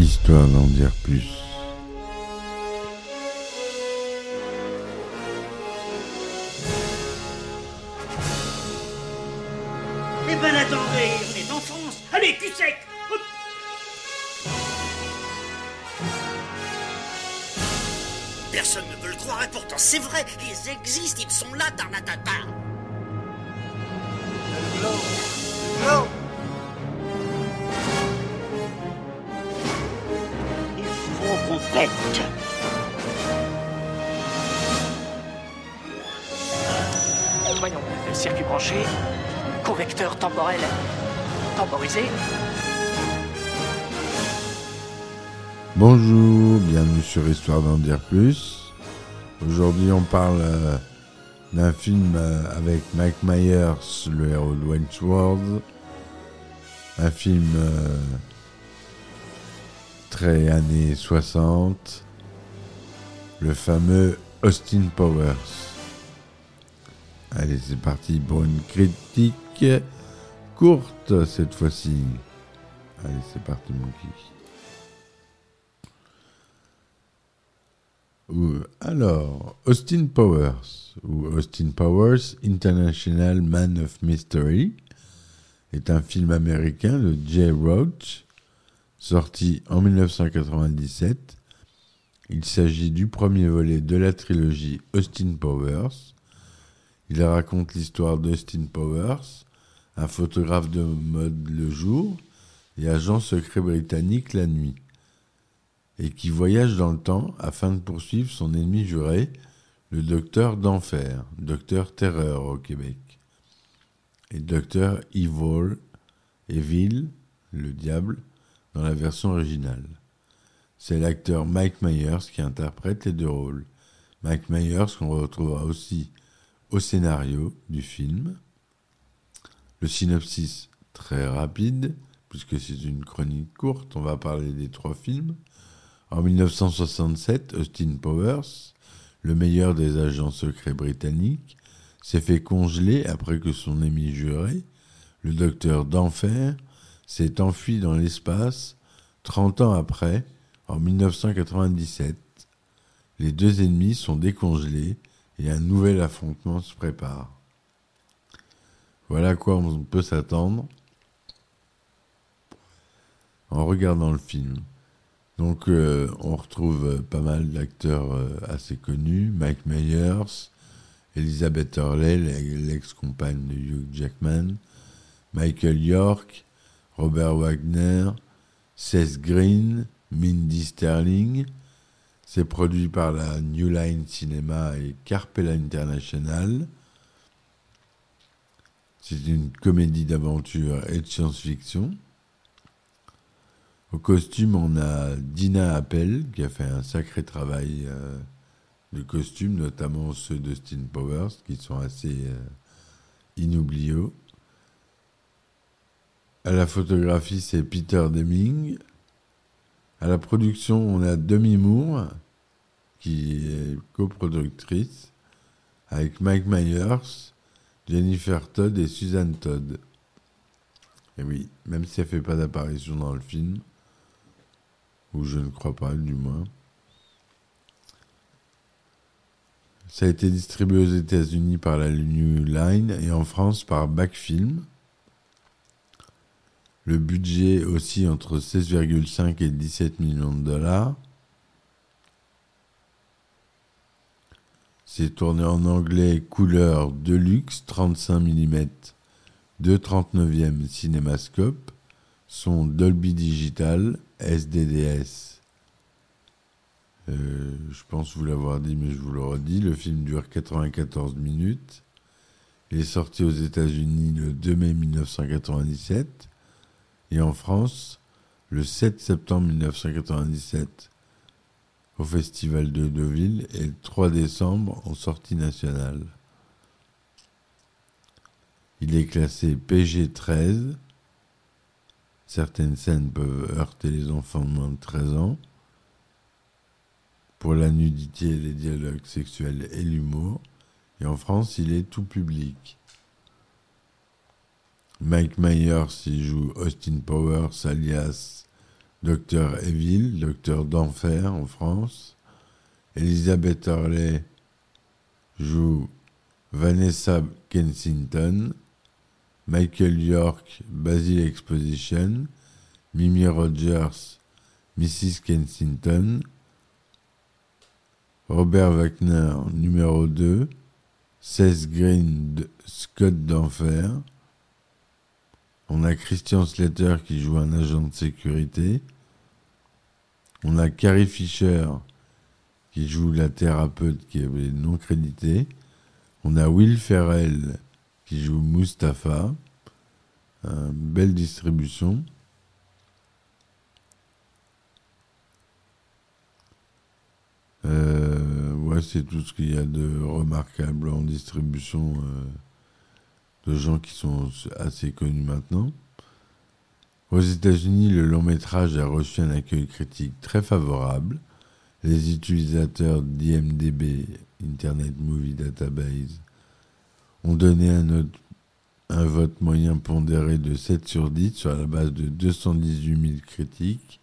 [0.00, 1.28] Histoire d'en dire plus.
[10.30, 11.98] Eh ben attendez, on est en France.
[12.14, 12.78] Allez, cul sec.
[18.50, 22.49] Personne ne veut le croire et pourtant c'est vrai, ils existent, ils sont là, Tarnatata.
[31.80, 32.22] Pète.
[37.58, 37.80] Voyons,
[38.12, 38.74] circuit branché,
[39.64, 40.60] convecteur temporel
[41.56, 42.02] temporisé.
[45.76, 48.72] Bonjour, bienvenue sur Histoire d'en dire plus.
[49.46, 50.76] Aujourd'hui, on parle euh,
[51.54, 55.62] d'un film euh, avec Mike Myers, le héros de Wayne's World.
[56.98, 57.96] Un film euh,
[60.10, 62.04] très années 60.
[63.40, 65.34] Le fameux Austin Powers.
[67.30, 69.64] Allez, c'est parti pour une critique
[70.56, 72.02] courte cette fois-ci.
[73.04, 73.90] Allez, c'est parti, mon
[78.80, 84.72] Alors, Austin Powers, ou Austin Powers, International Man of Mystery,
[85.72, 88.24] est un film américain de Jay Roach,
[89.00, 91.38] sorti en 1997.
[92.28, 96.14] Il s'agit du premier volet de la trilogie Austin Powers.
[97.08, 99.44] Il raconte l'histoire d'Austin Powers,
[99.96, 102.16] un photographe de mode le jour
[102.78, 104.76] et agent secret britannique la nuit
[105.98, 109.30] et qui voyage dans le temps afin de poursuivre son ennemi juré,
[109.90, 112.96] le docteur d'enfer, docteur terreur au Québec,
[114.30, 115.76] et docteur Evil,
[116.48, 117.08] Evil,
[117.52, 118.18] le diable,
[118.74, 119.88] dans la version originale.
[120.78, 123.66] C'est l'acteur Mike Myers qui interprète les deux rôles.
[124.22, 126.10] Mike Myers qu'on retrouvera aussi
[126.70, 128.38] au scénario du film.
[129.80, 131.96] Le synopsis très rapide,
[132.28, 135.34] puisque c'est une chronique courte, on va parler des trois films.
[136.10, 138.74] En 1967, Austin Powers,
[139.22, 141.56] le meilleur des agents secrets britanniques,
[142.02, 144.64] s'est fait congeler après que son ennemi juré,
[145.22, 146.56] le docteur d'enfer,
[147.10, 148.76] s'est enfui dans l'espace
[149.24, 150.24] 30 ans après,
[150.68, 152.14] en 1997.
[153.18, 154.96] Les deux ennemis sont décongelés
[155.40, 157.28] et un nouvel affrontement se prépare.
[159.08, 160.68] Voilà à quoi on peut s'attendre
[163.50, 164.58] en regardant le film.
[165.36, 170.50] Donc euh, on retrouve euh, pas mal d'acteurs euh, assez connus, Mike Myers,
[171.16, 174.54] Elizabeth Hurley, l'ex-compagne de Hugh Jackman,
[175.34, 176.44] Michael York,
[177.00, 178.10] Robert Wagner,
[178.76, 181.46] Seth Green, Mindy Sterling.
[182.26, 186.68] C'est produit par la New Line Cinema et Carpella International.
[189.00, 191.96] C'est une comédie d'aventure et de science-fiction.
[193.92, 198.18] Au costume, on a Dina Appel qui a fait un sacré travail euh,
[198.92, 202.38] de costume, notamment ceux de Austin Powers qui sont assez euh,
[203.38, 204.10] inoubliables.
[206.42, 208.78] À la photographie, c'est Peter Deming.
[210.00, 212.08] À la production, on a Demi Moore
[212.98, 215.12] qui est coproductrice
[215.88, 217.32] avec Mike Myers,
[217.86, 219.78] Jennifer Todd et Suzanne Todd.
[221.18, 223.58] Et oui, même si elle fait pas d'apparition dans le film,
[225.12, 226.44] ou je ne crois pas du moins.
[229.88, 234.64] Ça a été distribué aux États-Unis par la New Line et en France par Backfilm.
[236.90, 240.96] Le budget aussi entre 16,5 et 17 millions de dollars.
[244.84, 248.66] C'est tourné en anglais couleur Deluxe 35 mm
[249.60, 251.70] de 39e cinémascope,
[252.26, 255.42] son Dolby Digital SDDS.
[257.08, 259.60] Euh, je pense vous l'avoir dit, mais je vous le redis.
[259.60, 261.84] Le film dure 94 minutes.
[262.72, 266.29] Il est sorti aux États-Unis le 2 mai 1997
[267.10, 268.00] et en France
[268.50, 270.90] le 7 septembre 1997
[271.98, 276.06] au Festival de Deauville et le 3 décembre en sortie nationale.
[278.80, 280.76] Il est classé PG-13.
[282.26, 285.36] Certaines scènes peuvent heurter les enfants de moins de 13 ans.
[287.38, 290.40] Pour la nudité, les dialogues sexuels et l'humour.
[291.00, 292.78] Et en France, il est tout public.
[295.00, 298.44] Mike Myers y joue Austin Powers alias
[299.02, 302.16] Docteur Evil, Docteur d'Enfer en France.
[302.94, 304.22] Elizabeth Hurley
[305.38, 305.88] joue
[306.52, 308.52] Vanessa Kensington.
[309.46, 312.26] Michael York, Basil Exposition.
[312.92, 314.18] Mimi Rogers,
[314.76, 315.20] Mrs.
[315.24, 316.20] Kensington.
[318.28, 320.46] Robert Wagner, numéro 2.
[321.20, 324.02] Seth Green, Scott d'Enfer.
[325.72, 328.82] On a Christian Slater qui joue un agent de sécurité.
[330.42, 331.66] On a Carrie Fisher
[332.72, 335.46] qui joue la thérapeute qui est non créditée.
[336.24, 337.60] On a Will Ferrell
[338.04, 339.32] qui joue Mustapha.
[340.42, 342.04] belle distribution.
[347.64, 352.24] Euh, c'est tout ce qu'il y a de remarquable en distribution euh,
[353.46, 355.72] de gens qui sont assez connus maintenant.
[357.10, 361.18] Aux États-Unis, le long métrage a reçu un accueil critique très favorable.
[361.82, 364.06] Les utilisateurs d'IMDB,
[364.44, 366.20] Internet Movie Database,
[367.24, 373.00] ont donné un, vote moyen pondéré de 7 sur 10 sur la base de 218
[373.00, 374.00] 000 critiques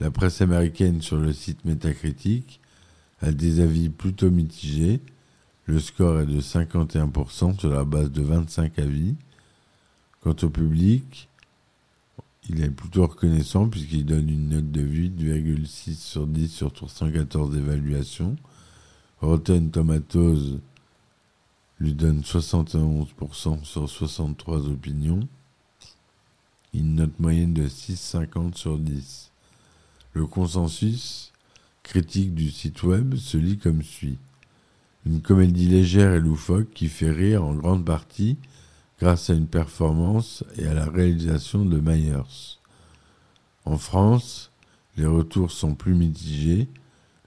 [0.00, 2.60] la presse américaine sur le site Metacritic
[3.22, 5.00] a des avis plutôt mitigés.
[5.66, 9.16] Le score est de 51% sur la base de 25 avis.
[10.20, 11.28] Quant au public,
[12.48, 18.36] il est plutôt reconnaissant puisqu'il donne une note de 8,6 sur 10 sur 314 évaluations.
[19.20, 20.60] Rotten Tomatoes
[21.80, 25.26] lui donne 71% sur 63 opinions.
[26.74, 29.32] Une note moyenne de 6,50 sur 10.
[30.12, 31.32] Le consensus
[31.82, 34.18] critique du site web se lit comme suit.
[35.06, 38.38] Une comédie légère et loufoque qui fait rire en grande partie
[38.98, 42.58] grâce à une performance et à la réalisation de Myers.
[43.64, 44.50] En France,
[44.96, 46.68] les retours sont plus mitigés.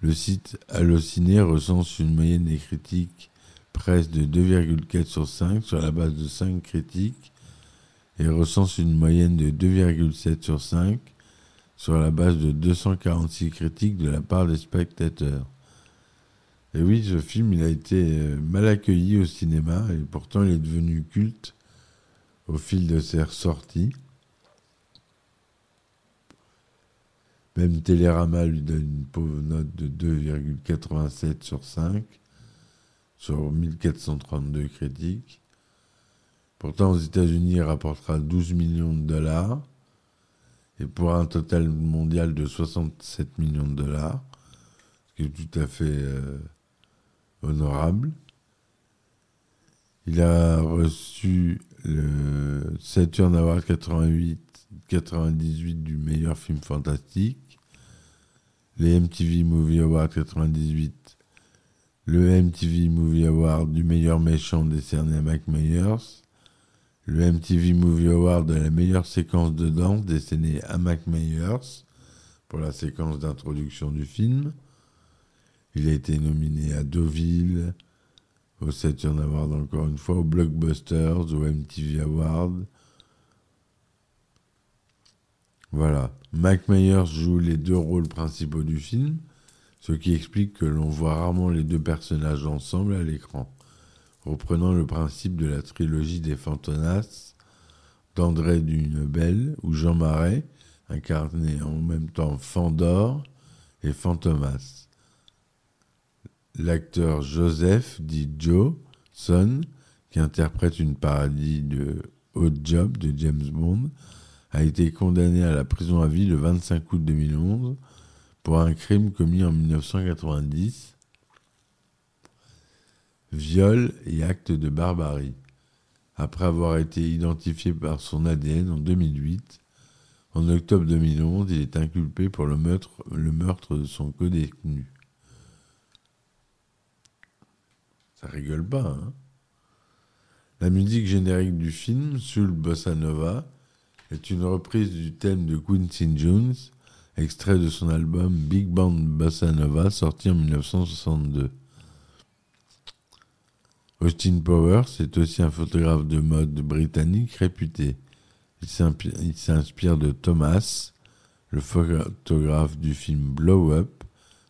[0.01, 3.31] Le site Allociné recense une moyenne des critiques
[3.71, 7.31] presse de 2,4 sur 5 sur la base de 5 critiques
[8.19, 10.99] et recense une moyenne de 2,7 sur 5
[11.77, 15.45] sur la base de 246 critiques de la part des spectateurs.
[16.75, 20.51] Et oui, ce film, il a été euh, mal accueilli au cinéma et pourtant il
[20.51, 21.55] est devenu culte
[22.47, 23.91] au fil de ses ressorties.
[27.55, 32.03] Même Télérama lui donne une pauvre note de 2,87 sur 5
[33.17, 35.41] sur 1432 critiques.
[36.57, 39.61] Pourtant, aux États-Unis, il rapportera 12 millions de dollars
[40.79, 44.23] et pour un total mondial de 67 millions de dollars,
[45.07, 46.37] ce qui est tout à fait euh,
[47.41, 48.11] honorable.
[50.07, 54.39] Il a reçu le Saturn Award 88,
[54.87, 57.59] 98 du meilleur film fantastique,
[58.77, 61.17] les MTV Movie Awards 98,
[62.05, 66.23] le MTV Movie Award du meilleur méchant décerné à Mike Myers,
[67.05, 71.83] le MTV Movie Award de la meilleure séquence de danse décernée à Mac Myers
[72.47, 74.53] pour la séquence d'introduction du film.
[75.79, 77.73] Il a été nominé à Deauville,
[78.59, 82.65] au Saturn Award encore une fois, aux Blockbusters, au MTV Award.
[85.71, 86.13] Voilà.
[86.33, 89.19] Mac Myers joue les deux rôles principaux du film,
[89.79, 93.49] ce qui explique que l'on voit rarement les deux personnages ensemble à l'écran
[94.25, 97.35] reprenant le principe de la trilogie des Fantonas
[98.17, 100.45] d'André Dunebel, où Jean Marais
[100.89, 103.23] incarnait en même temps Fandor
[103.81, 104.88] et Fantomas.
[106.61, 108.73] L'acteur Joseph, dit Joe,
[110.09, 112.01] qui interprète une parodie de
[112.33, 113.89] Hot Job de James Bond,
[114.51, 117.77] a été condamné à la prison à vie le 25 août 2011
[118.43, 120.97] pour un crime commis en 1990
[123.31, 125.35] viol et acte de barbarie.
[126.17, 129.61] Après avoir été identifié par son ADN en 2008,
[130.33, 134.91] en octobre 2011, il est inculpé pour le meurtre, le meurtre de son codétenu.
[138.19, 139.13] Ça rigole pas, hein
[140.59, 143.45] La musique générique du film, Soul Bossa Nova,
[144.11, 146.55] est une reprise du thème de Quincy Jones,
[147.15, 151.49] extrait de son album Big Band Bossa Nova, sorti en 1962.
[154.01, 157.95] Austin Powers est aussi un photographe de mode britannique réputé.
[158.61, 160.91] Il s'inspire de Thomas,
[161.51, 164.03] le photographe du film Blow Up,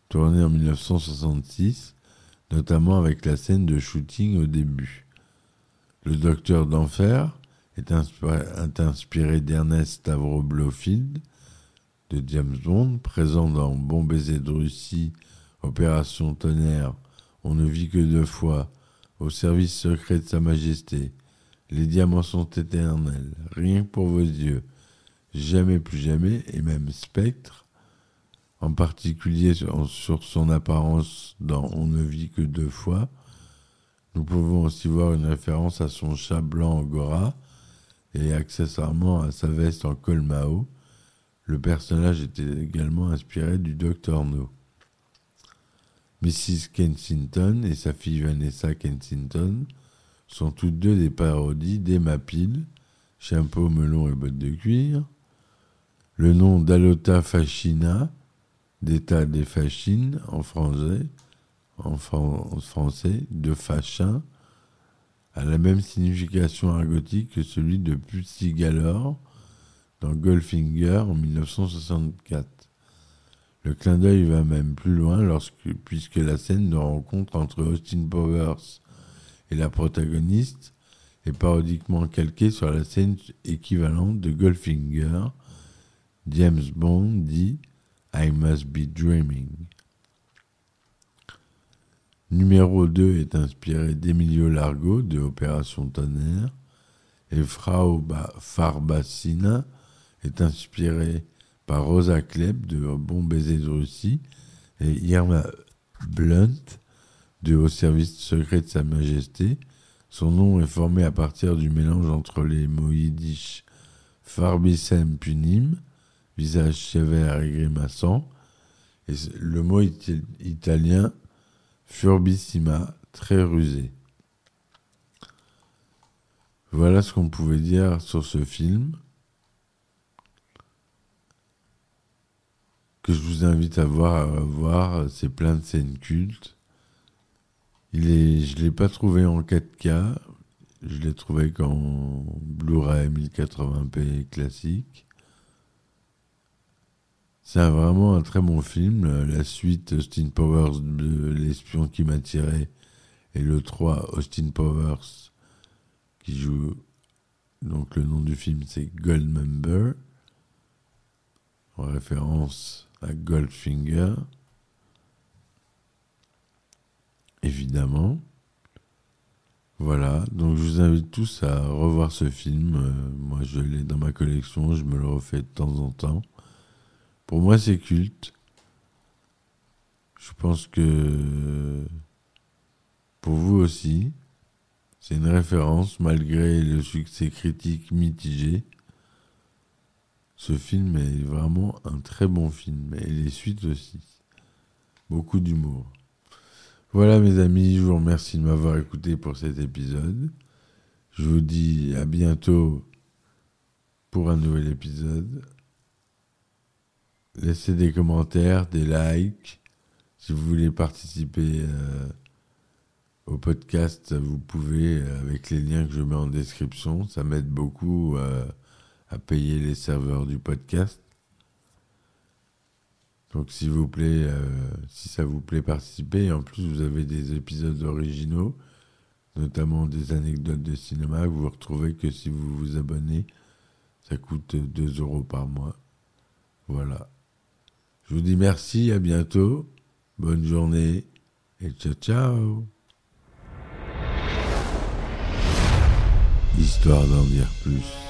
[0.08, 1.94] tourné en 1966,
[2.50, 5.06] notamment avec la scène de shooting au début.
[6.04, 7.36] Le Docteur d'Enfer
[7.76, 7.92] est
[8.80, 11.18] inspiré, d'Ernest Stavro Blofield,
[12.10, 15.12] de James Bond, présent dans Bon baiser de Russie,
[15.62, 16.94] Opération Tonnerre,
[17.44, 18.70] On ne vit que deux fois,
[19.20, 21.12] Au service secret de Sa Majesté,
[21.70, 24.64] Les diamants sont éternels, Rien que pour vos yeux,
[25.34, 27.66] Jamais plus jamais, et même Spectre,
[28.60, 33.08] en particulier sur, son apparence dans On ne vit que deux fois.
[34.14, 37.34] Nous pouvons aussi voir une référence à son chat blanc Angora
[38.14, 40.66] et accessoirement à sa veste en col Mao.
[41.44, 44.50] Le personnage était également inspiré du Docteur No.
[46.22, 46.68] Mrs.
[46.74, 49.64] Kensington et sa fille Vanessa Kensington
[50.26, 52.64] sont toutes deux des parodies d'Emma Peel,
[53.18, 55.04] chapeau, melon et bottes de cuir.
[56.16, 58.12] Le nom d'Alota Fascina,
[58.82, 61.06] d'état des fascines en français,
[63.30, 64.22] de Fachin,
[65.34, 69.18] a la même signification argotique que celui de Pussy Galore
[70.00, 72.46] dans Goldfinger en 1964.
[73.62, 75.38] Le clin d'œil va même plus loin
[75.84, 78.80] puisque la scène de rencontre entre Austin Powers
[79.50, 80.74] et la protagoniste
[81.26, 85.26] est parodiquement calquée sur la scène équivalente de Goldfinger.
[86.26, 87.58] James Bond dit
[88.14, 89.48] I must be dreaming.
[92.30, 96.54] Numéro 2 est inspiré d'Emilio Largo de Opération Tonnerre
[97.32, 98.04] et Frau
[98.38, 99.64] Farbacina
[100.22, 101.24] est inspiré
[101.66, 104.20] par Rosa Klebb de Bon baiser de Russie
[104.80, 105.44] et Irma
[106.08, 106.78] Blunt
[107.42, 109.58] de Au service secret de Sa Majesté.
[110.08, 113.64] Son nom est formé à partir du mélange entre les mots yiddish
[114.22, 115.76] Farbissem Punim,
[116.40, 118.26] visage sévère et grimaçant,
[119.34, 119.82] le mot
[120.40, 121.12] italien
[121.84, 123.90] Furbissima, très rusé.
[126.72, 128.96] Voilà ce qu'on pouvait dire sur ce film.
[133.02, 135.10] Que je vous invite à voir, à voir.
[135.10, 136.56] C'est plein de scènes cultes.
[137.92, 140.14] Je ne l'ai pas trouvé en 4K.
[140.86, 145.06] Je l'ai trouvé qu'en Blu-ray 1080p classique.
[147.42, 149.24] C'est vraiment un très bon film.
[149.26, 152.68] La suite, Austin Powers de L'espion qui m'a tiré,
[153.34, 155.32] et le 3, Austin Powers,
[156.22, 156.76] qui joue.
[157.62, 159.92] Donc le nom du film, c'est Goldmember,
[161.76, 164.14] en référence à Goldfinger.
[167.42, 168.18] Évidemment.
[169.78, 172.76] Voilà, donc je vous invite tous à revoir ce film.
[172.76, 176.20] Euh, moi, je l'ai dans ma collection, je me le refais de temps en temps.
[177.30, 178.32] Pour moi, c'est culte.
[180.18, 181.86] Je pense que
[183.20, 184.10] pour vous aussi,
[184.98, 188.64] c'est une référence malgré le succès critique mitigé.
[190.34, 194.00] Ce film est vraiment un très bon film et les suites aussi.
[195.08, 195.86] Beaucoup d'humour.
[196.92, 200.32] Voilà mes amis, je vous remercie de m'avoir écouté pour cet épisode.
[201.12, 202.84] Je vous dis à bientôt
[204.10, 205.44] pour un nouvel épisode.
[207.36, 209.60] Laissez des commentaires, des likes.
[210.18, 212.08] Si vous voulez participer euh,
[213.26, 217.06] au podcast, vous pouvez euh, avec les liens que je mets en description.
[217.06, 218.44] Ça m'aide beaucoup euh,
[219.08, 221.00] à payer les serveurs du podcast.
[223.32, 224.26] Donc s'il vous plaît,
[224.88, 226.32] si ça vous plaît, participez.
[226.32, 228.56] En plus, vous avez des épisodes originaux,
[229.36, 233.24] notamment des anecdotes de cinéma vous retrouvez que si vous vous abonnez.
[234.00, 235.76] Ça coûte 2 euros par mois.
[236.66, 237.08] Voilà.
[238.10, 239.70] Je vous dis merci, à bientôt,
[240.18, 241.06] bonne journée
[241.60, 242.66] et ciao ciao.
[246.58, 248.09] Histoire d'en dire plus.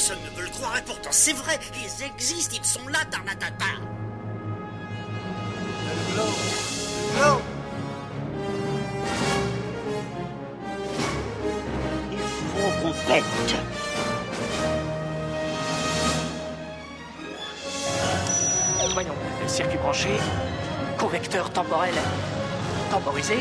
[0.00, 3.66] Personne ne veut le croire et pourtant c'est vrai, ils existent, ils sont là, Tarnatata.
[12.10, 13.24] Il faut qu'on pète.
[18.94, 19.14] Voyons,
[19.46, 20.08] circuit branché,
[20.98, 21.92] convecteur temporel
[22.90, 23.36] temporisé,